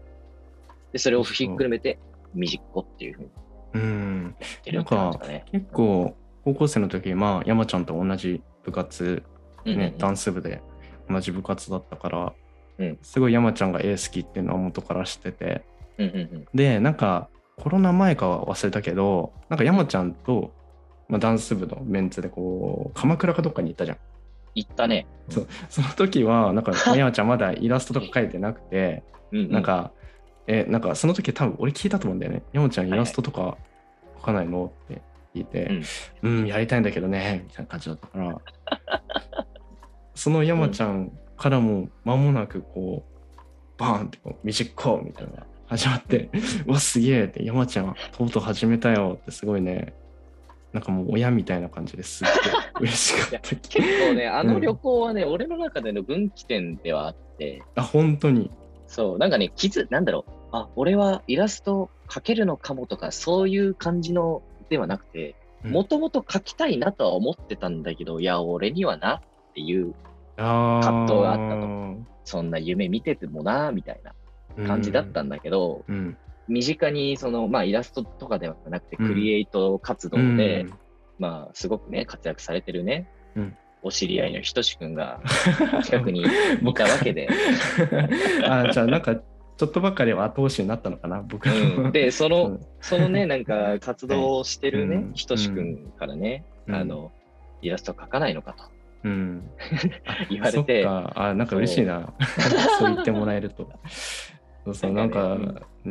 [0.93, 1.99] で、それをひっくるめて、
[2.33, 3.29] みじっこっていうふうに
[3.73, 4.35] うん。
[4.39, 5.45] 言ってるって感じかね。
[5.51, 9.23] 結構高校生の時まあ山ちゃんと同じ部活
[9.65, 10.61] ね、ダンス部で
[11.09, 12.33] 同じ部活だったから、
[12.77, 12.97] うん。
[13.01, 15.65] すごい山ちゃんが絵好きっていうのは元から知ってて。
[15.97, 16.47] うんうんうん。
[16.53, 20.53] でなんかコロナ前かは忘れたけどなんか山ちゃんと、
[21.09, 23.97] まあ、ダンス部のメンツでこう鎌倉かどっかに行ったじゃん。
[24.55, 25.07] 言ったね。
[25.29, 25.47] そう。
[25.69, 29.51] その時はなんかまあ 山ちゃんまだイラストとか描いてなくてうんうん。
[29.51, 29.91] なん、か、
[30.47, 32.43] えなんかその時多分俺聞いたと思うんだよね。
[32.53, 33.57] 山ちゃんイラストとか
[34.21, 34.71] 描かないの？
[34.85, 35.01] って
[35.35, 35.81] 聞いて、
[36.23, 38.41] うん、やりたいんだけどねみたいな感じだったから
[40.19, 46.29] その山ちゃんからも間もなくこうバーンってこう「みじっこ」みたいな始まって
[46.67, 49.93] 「うわすげえ」って山ちゃんとうとう始めたよってすごいね。
[50.73, 52.27] なんかもう親みたいな感じですっ
[52.77, 58.51] ごい 嬉しかった結構ね、あの旅行はね、俺の中での分岐点ではあって、あ本当に。
[58.85, 65.71] そう、なんかね、気づ、なんだろう、あ、俺はイラスト描けるのかもとか、そういう感じのではなくて、うん。
[65.71, 69.21] もともと描きたいなとは思ってたんだけど、いや、俺にはなっ
[69.55, 69.95] ていう、
[70.39, 71.59] 葛藤があった
[72.23, 76.17] そんな夢見ててもな、みたいな感じだったんだけど、うん。
[76.47, 79.07] 身近にその、まあ、イラストとかではなくて、うん。
[79.07, 80.37] クリエイト活動うん。
[80.37, 80.67] で、
[81.17, 83.57] まあ、すごくね、活躍されてるね、うん。
[83.81, 85.21] お知り合いのひとしくんが
[85.83, 87.29] 近くにいたわけで、
[88.45, 91.45] あじゃあなんかちょっとばかりは後押しになったのかな僕。
[91.47, 92.59] の、うん、で、その、うん。
[92.81, 96.75] そのね、なんか活動をしてるねうん、ひとしくんからね、うん。
[96.75, 97.11] あの、
[97.61, 98.63] イラスト描かないのかと
[99.03, 99.49] うん、
[100.29, 101.13] 言われて、そっか。
[101.15, 102.13] あなんか嬉しいな。
[102.77, 102.89] そう。
[102.93, 103.69] 言ってもらえると。
[104.65, 105.37] そうそうなんか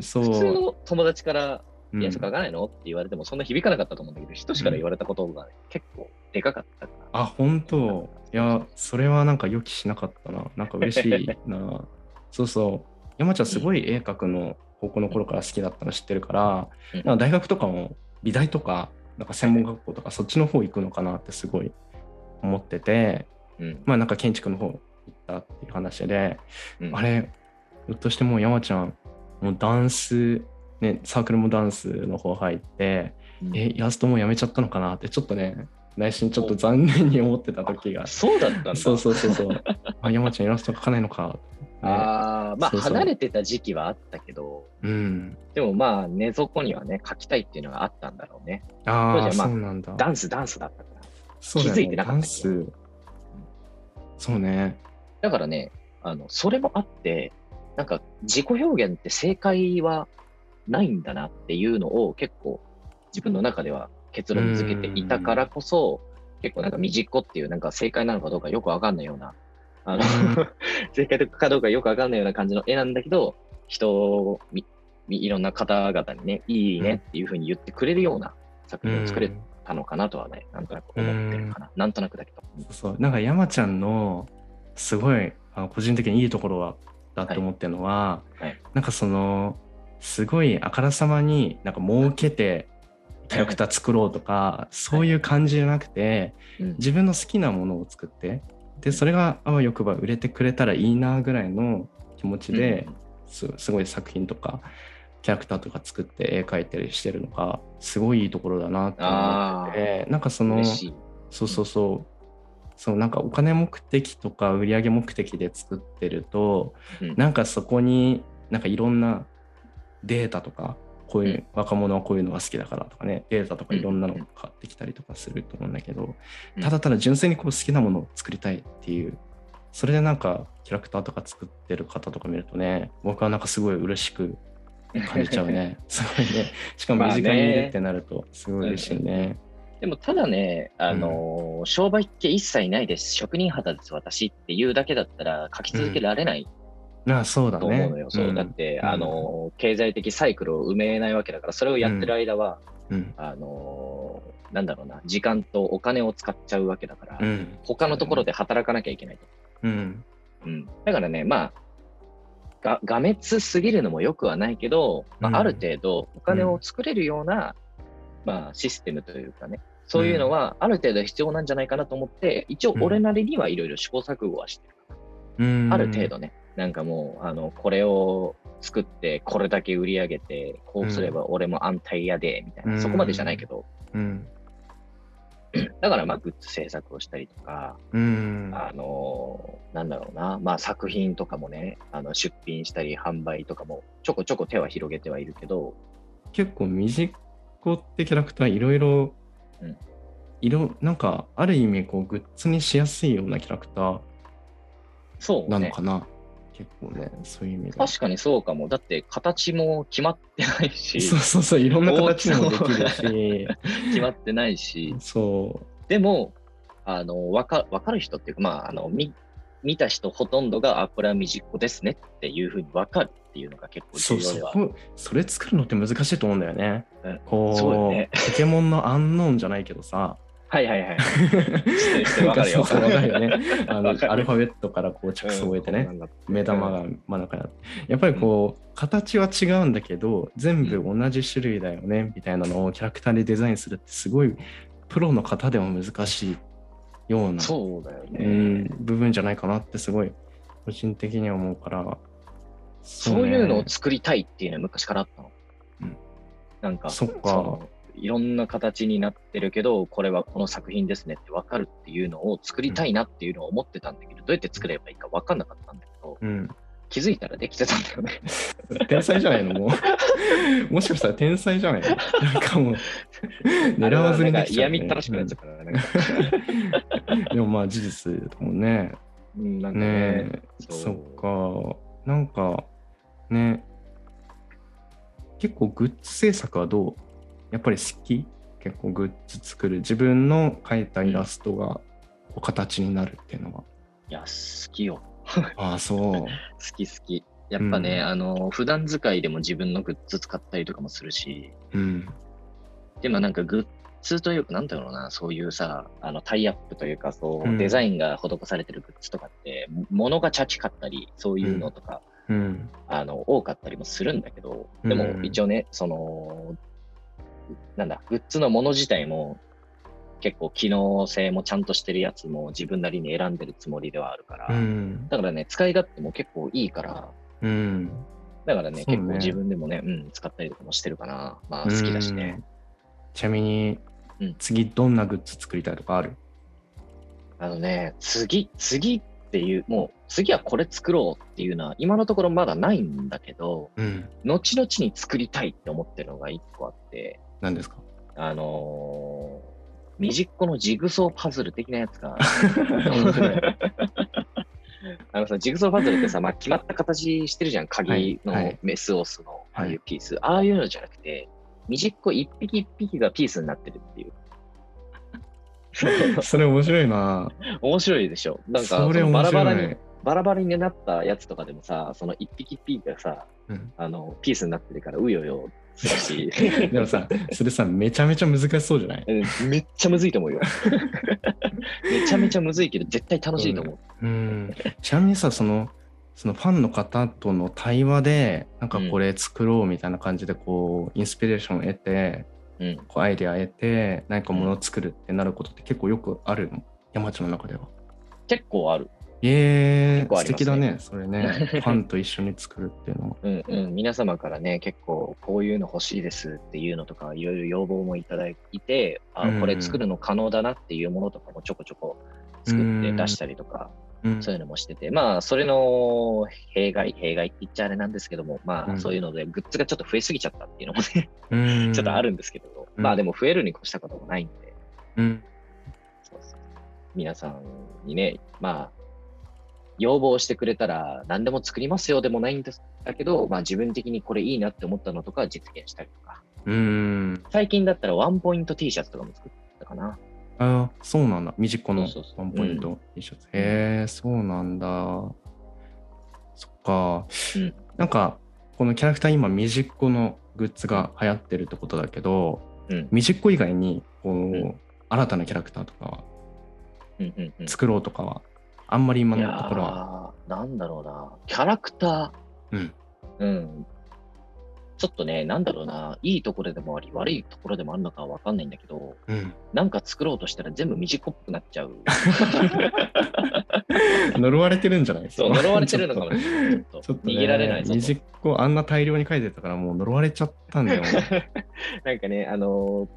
[0.00, 0.24] そう。
[0.24, 2.02] 普通の友達から、うん。
[2.02, 2.64] イラスト描かないの？
[2.64, 7.20] って言われても、そんな響かなかったと思うんだけど、ひとしから言われたことが結構でかかったから。
[7.20, 8.10] あ本当。
[8.30, 10.50] いやそれはなんか予期しなかったな。
[10.54, 11.84] なんか嬉しいな。
[12.30, 13.10] そうそう。
[13.16, 17.02] 山ちゃんすごい絵描くの高校の頃から好きだったの知ってるから、うん。
[17.04, 21.72] なんか大学とかも美大とかなんか専門学校とかそっちの方行くのかなってすごい
[22.42, 23.26] 思ってて
[23.58, 23.82] うん。
[23.84, 24.80] まあなんか建築の方行っ
[25.26, 26.38] たっていう話で、
[26.80, 27.30] うんあれ
[27.86, 28.94] ひょっとしてもう山ちゃん
[29.40, 30.42] もうダンス
[30.80, 38.76] ねサークルもダンスの方入ってうんえイラストもうやめちゃったのかなってちょっとね内心ちょっと残念に思ってた時がそうだったんだ。
[38.76, 39.64] そうそうそうそう
[40.00, 48.62] あ山ちゃんイラスト描かないのか、ね、ああ、まあ離れてた時期はあったけど、うんでもまあ根底にはね、書きたいっていうのがあったんだろうね。
[48.86, 49.94] ああ、まあそうなんだ。
[49.96, 50.84] ダンス、ダンスだった
[51.40, 52.26] 気づいてなかった。
[54.18, 54.78] そうね。
[55.20, 55.70] だからね、
[56.02, 57.32] あの、それもあって、
[57.76, 60.08] なんか自己表現って正解は
[60.66, 62.60] ないんだなっていうのを結構
[63.12, 66.00] 自分の中では結論付けていたからこそ、
[66.42, 69.34] 結構なんか未実行っていうなんか正解なのかどうかよくわかんないような、
[69.84, 70.02] あの、
[70.92, 74.64] 正解かどうかよくわかんないような感じの絵なんだけど、人をみ
[75.08, 78.34] みいろんな方々にね、いいねっていうふうに言ってくれるような
[78.66, 81.70] 作品を作れうんたのかなとはね、なんとなく思ってるかな。
[81.76, 82.42] なんとなくだけど。
[82.62, 82.96] そうそう。
[82.98, 84.26] なんか山ちゃんの
[84.74, 86.76] すごいあの個人的にいいところは
[87.14, 88.48] だって思ってるのは、はい。
[88.48, 88.60] はい。
[88.72, 89.58] なんかその
[90.00, 92.68] すごいあからさまになんか儲けて
[93.28, 96.72] キャラクター作ろうとか、そういう感じじゃなくて、うん。
[96.78, 98.42] 自分の好きなものを作って
[98.80, 102.88] でそれがあわよくば売れてくれたらいいなぐらいの気持ちで、
[103.26, 104.62] すすごい作品とか
[105.22, 110.64] キャラクターとか作って絵描いたりしてるのがすごいいいところだなって思っててなんかその。
[111.30, 112.06] そうそうそう。
[112.76, 117.14] そうなんかお金目的とか売上目的で作ってると、うん。
[117.16, 119.26] なんかそこになんかいろんな
[120.04, 120.76] データとか
[121.08, 121.44] こういう、うん。
[121.54, 126.14] 若者はこういうのが好きだからとかねデータとかいろんなのが買ってきたりとかすると思うんだけど、
[126.56, 126.62] うん。
[126.62, 129.18] ただただ純粋にこう好きなものを作りたいっていう
[129.72, 134.36] それでなんかキャラクターとか作ってる方とか見るとね僕はなんかすごい嬉しく
[135.06, 135.76] 感じちゃうね。
[135.88, 136.50] すごいね。
[136.76, 139.36] しかも身近にいるってなるとすごい嬉しいね。
[139.80, 146.46] でもただね、あのー商売っ気一切ないです、職人肌です、私っていうだけだったら書き続けられない
[147.04, 147.60] まあそうだね。
[147.60, 148.10] と思うのよ。
[148.10, 148.88] そうだって、うん。
[148.88, 152.58] あのー経済的サイクルを埋めないわけだから、それをやってる間は、
[152.90, 153.14] うん。
[153.16, 157.58] あのーなんだろうな、時間とお金を使っちゃうわけだから、うん。
[157.64, 159.22] 他のところで働かなきゃいけないと。
[159.62, 160.04] うん。
[160.46, 161.52] うん、だからね、まあ、
[162.62, 165.36] ががめつすぎるのもよくはないけど、まあ、うん。
[165.36, 167.54] ある程度お金を作れるような、
[168.24, 174.74] まあ、システムというかね、そういうのはある程度必要なんじゃないかなと思って、一応俺なりにはいろいろ試行錯誤はしてる。
[175.38, 175.72] うん。
[175.72, 182.80] ある程度ね、なんかもう、あの、これを作って、これだけ売り上げて、こうすれば俺も安泰やで、みたいな、うん。
[182.80, 184.26] そこまでじゃないけど、うん
[185.80, 188.50] だからまあ、グッズ制作をしたりとか、うん。
[188.54, 195.74] あのーなんだろうな、まあ作品とかもね、あの出品したり販売とかもちょこちょこ手は広げてはいるけど、
[196.32, 197.10] 結構みじっ
[197.60, 199.14] こってキャラクターいろいろ
[199.60, 199.76] うん。
[200.40, 204.00] いろなんかある意味こうグッズにしやすいようなキャラクター
[205.18, 205.48] そうね。
[205.48, 206.06] なのかな、
[206.58, 207.78] 結構ねそういう意味で。
[207.78, 208.66] 確かにそうかも。
[208.66, 213.48] だって形も決まってないし、そうそうそういろんな形にもできるし。
[213.90, 216.32] 決まってないし、そでも、
[216.84, 219.14] あの、わかわかる人っていうか、まあ、あの、見
[219.62, 224.20] 見た人ほとんどが、あ、これはみじっこですねっていうふうにわかるっていうのが結構うそう。
[224.20, 224.52] そ重要では。
[224.52, 227.20] こそれ作るのって難しいと思うんだよね、うん。
[227.24, 228.10] こうそうよね。
[228.12, 230.16] ポケモンのアンノーンじゃないけどさ
[230.50, 230.96] はいはいはい。
[232.26, 232.60] わかるよ。
[232.60, 233.40] わかるよね。
[233.68, 236.08] あのアルファベットからこう着想を置いてね、うん。
[236.26, 237.92] 目玉が真ん中にあって。
[237.92, 244.36] やっぱりこう、形は違うんだけど全部同じ種類だよねみたいなのをキャラクターでデザインするってすごい
[244.88, 246.36] プロの方でも難しい
[247.08, 248.24] ようなそうだよね。
[248.24, 250.12] うん部分じゃないかなってすごい
[250.64, 251.98] 個人的には思うから。
[252.84, 255.30] そういうのをね作りたいっていうのは昔からあったの？
[255.82, 255.96] うん。
[256.62, 257.32] なんか、そっか。
[257.32, 257.68] の
[258.00, 266.48] いろんな形になってるけど、これはこの作品ですねって分かるっていうのを作りたいなっていうのを思ってたんだけど、どうやって作ればいいか分かんなかったんだけど、うん、
[266.88, 268.20] 気づいたらできてたんだよね。
[268.88, 269.54] 天才じゃないの？
[269.54, 269.68] もう。
[270.72, 271.88] もしかしたら天才じゃないの？
[271.88, 272.74] なんかもう。
[273.78, 275.80] 狙わずになんかできちゃう、ね、嫌みったらしくなっちゃうから、なんか。
[277.08, 277.24] うん。
[277.24, 278.92] でもまあ事実だもんね。
[279.36, 279.86] うん、なんかね。
[279.86, 280.42] ねえ。
[280.68, 280.78] そう。
[280.78, 281.74] そっ
[282.06, 282.10] か。
[282.10, 282.64] なんか
[283.30, 283.64] ね。
[285.38, 286.94] 結構グッズ制作はどう？
[287.50, 288.26] やっぱり好き？
[288.60, 289.78] 結構グッズ作る。
[289.78, 291.82] 自分の描いたイラストがこ
[292.36, 293.64] う形になるっていうのは、
[294.08, 295.02] いや、好きよ。
[295.56, 296.00] ああそう。
[296.20, 296.26] 好
[296.76, 297.24] き好き。
[297.50, 298.06] やっぱね、うん。
[298.06, 302.08] あの、普段使いでも自分のグッズ使ったりとかもするし、うん。
[303.00, 303.66] でもなんかグッ
[304.02, 307.58] ズというか、なんだろうな、そういうさ、あのタイアップというか、そう、うん。
[307.58, 312.68] デザインが施されてるグッズとかって、も物がチャチかったり、そういうのとか、うん。
[312.88, 316.56] あの多かったりもするんだけど、でもうん一応ね、その、
[317.76, 319.38] なんだ、グッズのもの自体も
[320.20, 325.08] 結構機能性もちゃんとしてるやつも自分なりに選んでるつもりではあるから、うん。
[325.08, 327.08] だからね、使い勝手も結構いいから、
[327.42, 327.90] うん。
[328.46, 331.38] だからね、ね結構自分でもね、うん、使ったりとかもしてるかな。
[331.48, 332.34] まあ好きだしね。
[332.38, 332.44] うん。
[333.14, 333.78] ちなみに
[334.20, 336.16] うん、次どんなグッズ作りたいとかある？
[337.38, 344.08] あのね、次、次っていう、もう次はこれ作ろうっていうのは今のところまだないんだけど、うん。
[344.24, 347.76] 後々に作りたいって思ってるのが一個あって、何ですか？
[348.16, 352.16] あのー、ミジッコのジグソーパズル的なやつが、
[352.90, 353.40] 面白い
[355.12, 357.68] あのさ、ジグソーパズルってさ、まあ、決まった形してるじゃん。
[357.68, 360.18] 鍵はいはのいメスオスのああはいいうピース。
[360.22, 361.28] ああいうのじゃなくて、
[361.68, 364.12] ミジッコ一匹一匹がピースになってるっていう。
[366.22, 367.30] それ面白いな。
[367.60, 368.40] 面白いでしょ。
[368.48, 369.76] なんか、それバラバラに、。
[370.02, 375.50] バラバラになったやつとかでもさ、その一匹一匹がさ、うんあの、ピースになってるから、うよよ
[375.86, 376.30] し、
[376.72, 379.04] でもさ、それさ、めちゃめちゃ難しそうじゃない？
[379.06, 380.40] うんめっちゃむずいと思うよ。
[381.90, 384.06] めちゃめちゃむずいけど、絶対楽しいと思う。
[384.06, 384.54] うん。
[384.82, 385.68] ちなみにさ、その、
[386.14, 392.26] そのファンの方との対話で、なんかこれ作ろうみたいな感じで、こう、インスピレーションを得て、
[392.58, 392.76] うん。
[392.88, 396.64] こうアイデア得て、何かものを作るってなることって結構よくあるの？
[396.92, 397.60] 山ちゃんの中では。
[398.26, 398.90] 結構ある。
[399.22, 400.44] えー、素結構ありますね。
[400.44, 401.22] 敵だね、それね。
[401.50, 403.16] ファンと一緒に作るっていうのは。
[403.22, 409.40] うんうん、皆様からね、結構こういうの欲しいですっていうのとか、いろいろ要望もいただいて、あうん。
[409.40, 411.96] これ作るの可能だなっていうものとかもちょこちょこ
[412.44, 413.70] 作って出したりとか、
[414.04, 414.22] うん。
[414.22, 418.80] そういうのもしてて、まあ、それの弊害、弊害って言っちゃあれなんですけども、まあ、うん。
[418.80, 421.72] そういうので、グッズがちょっと増えすぎちゃったっていうのもね、うん。
[421.74, 422.84] ちょっとあるんですけど、うん。
[422.84, 424.54] まあでも増えるに越したこともないんで、
[424.96, 425.24] うん。
[426.02, 426.40] そうそう。
[426.94, 427.42] 皆さん
[427.84, 428.77] にね、まあ、
[429.78, 436.22] 要望してくれたら何でも作りますよでもないんですだけど、まあ自分的にこれいいなって思ったのとか実現したりとか。
[436.46, 437.22] うん。
[437.30, 439.98] 最近だったらワンポイント T シャツとかも作ったかな。
[440.38, 441.34] あそうなんだ。
[441.36, 441.86] ミジッコの
[442.16, 443.26] ワンポイント T シャツ。
[443.32, 444.66] へえ、そうなんだ。
[446.34, 447.06] そっか。
[447.36, 448.18] うんなんか、
[448.56, 452.88] このキャラクター今、ミジッコのグッズが流行ってるってことだけど、うん。
[452.90, 456.04] ミジッコ以外に、こう、ん新たなキャラクターとかは。
[457.46, 458.22] 作ろうとかは、
[458.68, 460.12] あんまり今のところは。
[460.28, 461.10] ーなんだろうな。
[461.26, 462.56] キャラクター。
[462.56, 462.72] うん。
[463.18, 463.66] うん。
[464.76, 465.98] ちょっとね、なんだろうな。
[466.02, 469.32] いいところでもあり、悪いところでもあるのかわかんないんだけど、うん。
[469.52, 471.72] なんか作ろうとしたら全部ミジッコっぽくなっちゃう。
[474.18, 475.10] 呪われてるんじゃない？
[475.10, 476.52] そう、呪われてるのかもしれない。
[476.52, 480.82] ちょっとちょっとね逃げられないぞとミジッコあんな大量に書いてたからもう呪われちゃったんだよ。
[481.84, 482.88] なんかね、あのー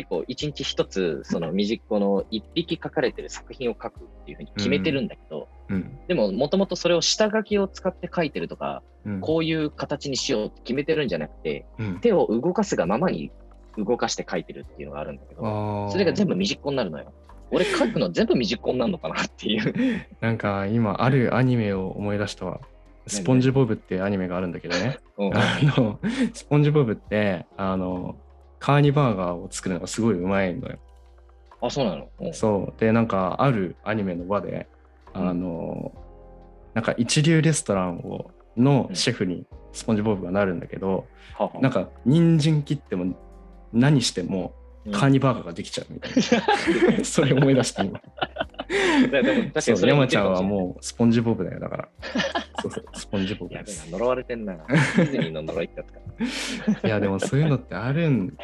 [0.00, 5.98] 結構一日一つ、そのミジッコの一匹書かれてる作品を書くっていうふうに決めてるんだけど、うん。
[6.08, 9.20] でももともとそれを下書きを使って書いてるとか、うん。
[9.20, 12.00] こういう形にしようって決めてるんじゃなくて、うん。
[12.00, 13.30] 手を動かすがままに
[13.76, 17.12] 動かして書いてるっていうのがあるんだけど、それが全部ミジッコになるのよ。
[17.50, 20.06] 俺書くの全部ミジッコになるのかなっていう。
[20.22, 22.60] なんか今あるアニメを思い出したわ。
[23.06, 24.98] スポンジボブってアニメがあるんだけどね。
[25.18, 25.98] うんあの、
[26.32, 28.16] スポンジボブって、あの、
[28.60, 30.78] カーニバーガーを作るのがすごいうまいのよ。
[31.62, 32.80] あ、そうなの、うんそう。
[32.80, 34.68] で、なんかあるアニメの場で、
[35.12, 35.92] あの、
[36.74, 43.16] なんか一流レストランをのシェフにスポンジボブがなるんだけど、ははなんか人参切っても
[43.72, 46.12] 何してもうんカーニバーガーができちゃうみたい
[46.98, 47.04] な。
[47.04, 48.00] それ思い出した今。
[49.10, 50.44] でも確かに山ちゃんはう。
[50.44, 51.88] もうスポンジボブだよ、だから。
[52.62, 53.90] そうそう、スポンジボブです。
[53.90, 54.54] 呪われてんな。
[54.96, 55.92] ディズニーの呪いってやつ
[56.72, 56.86] か。
[56.86, 58.36] いや、でもそういうのってあるん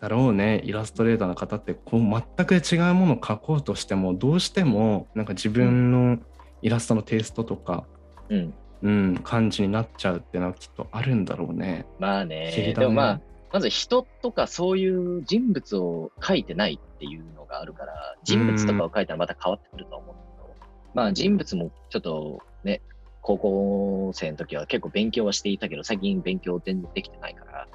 [0.00, 0.62] だろうね。
[0.64, 6.18] イラストレーターの方って、こう全く違うものを描こうとしても、どうしてもなんか自分の
[6.62, 7.84] イラストのテイストとか、
[8.28, 8.54] うん。
[8.80, 11.84] うん、感じになっちゃうっていうのはきっとあるんだろうね。
[11.98, 13.20] まあ不思議ね、だねでもまあ、
[13.52, 20.56] まず人とかそういう人物を書いてないっていうのがあるから、人物とかを書いたらまた変わってくるとは思うんだけど、
[20.94, 22.82] まあ人物もちょっとね、
[23.22, 27.68] 高校生の時は結構勉強はしていたけど、最近勉強全然できてないから、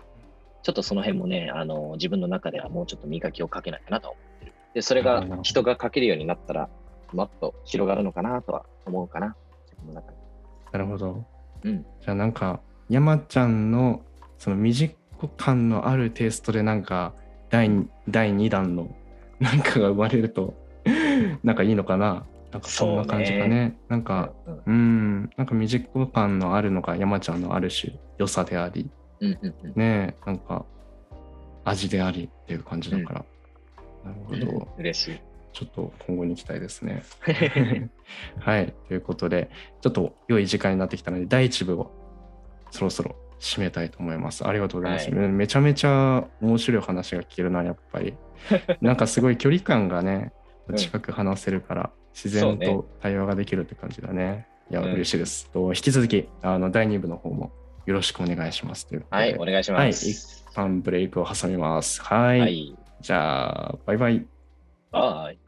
[0.61, 4.53] ちょっとその辺もね、あの、自分の中ではもうちょっと磨きをかけなきゃなとは思ってる。
[4.75, 6.69] で、それが人が書けるようになったら、
[7.11, 9.35] もっと広がるのかなとは思うかな。
[9.65, 10.17] 自分の中で。
[10.71, 11.25] なるほど。
[11.63, 11.85] うん。
[12.01, 14.01] じゃあなんか、山ちゃんの
[14.37, 14.95] そのミジ
[15.27, 17.13] ッコ感のあるテイストでなんか
[17.49, 18.95] 第2第2弾の
[19.39, 20.53] なんかが生まれると
[21.43, 22.25] なんかいいのかな？
[22.51, 23.75] なんかそんな感じかね。
[23.89, 29.73] なんか、うんうん、なんかミジッコ感のあるのが山ちゃんのある種良さであり、うんうんうん。
[29.75, 30.65] ねえ、なんか
[31.65, 33.25] 味でありっていう感じだから。
[34.05, 34.67] なるほど。
[34.77, 35.19] 嬉しい。
[35.53, 37.03] ちょっと今後に期待ですね。
[38.39, 38.73] はい。
[38.87, 39.49] ということで、
[39.81, 41.91] ちょっと良い時間になってきたので、第1部を
[42.69, 44.47] そろそろ締めたいと思います。
[44.47, 45.11] ありがとうございます。
[45.11, 48.15] はい、めちゃめちゃ面白い話が聞けるな、やっぱり。
[48.81, 50.31] なんかすごい距離感がね、
[50.75, 54.47] 近く話せるから、自然と対話ができるって感じだね。
[54.71, 55.49] いや、嬉しいです。
[55.51, 57.51] と引き続き、あの第2部の方も
[57.85, 59.81] よろしくお願いしますというはい、お願いします。
[59.81, 62.01] はい、一旦ブレイクを挟みます。
[62.01, 62.39] はい。
[62.39, 64.25] はい、じゃあ、バイバイ。
[64.91, 65.42] バイ。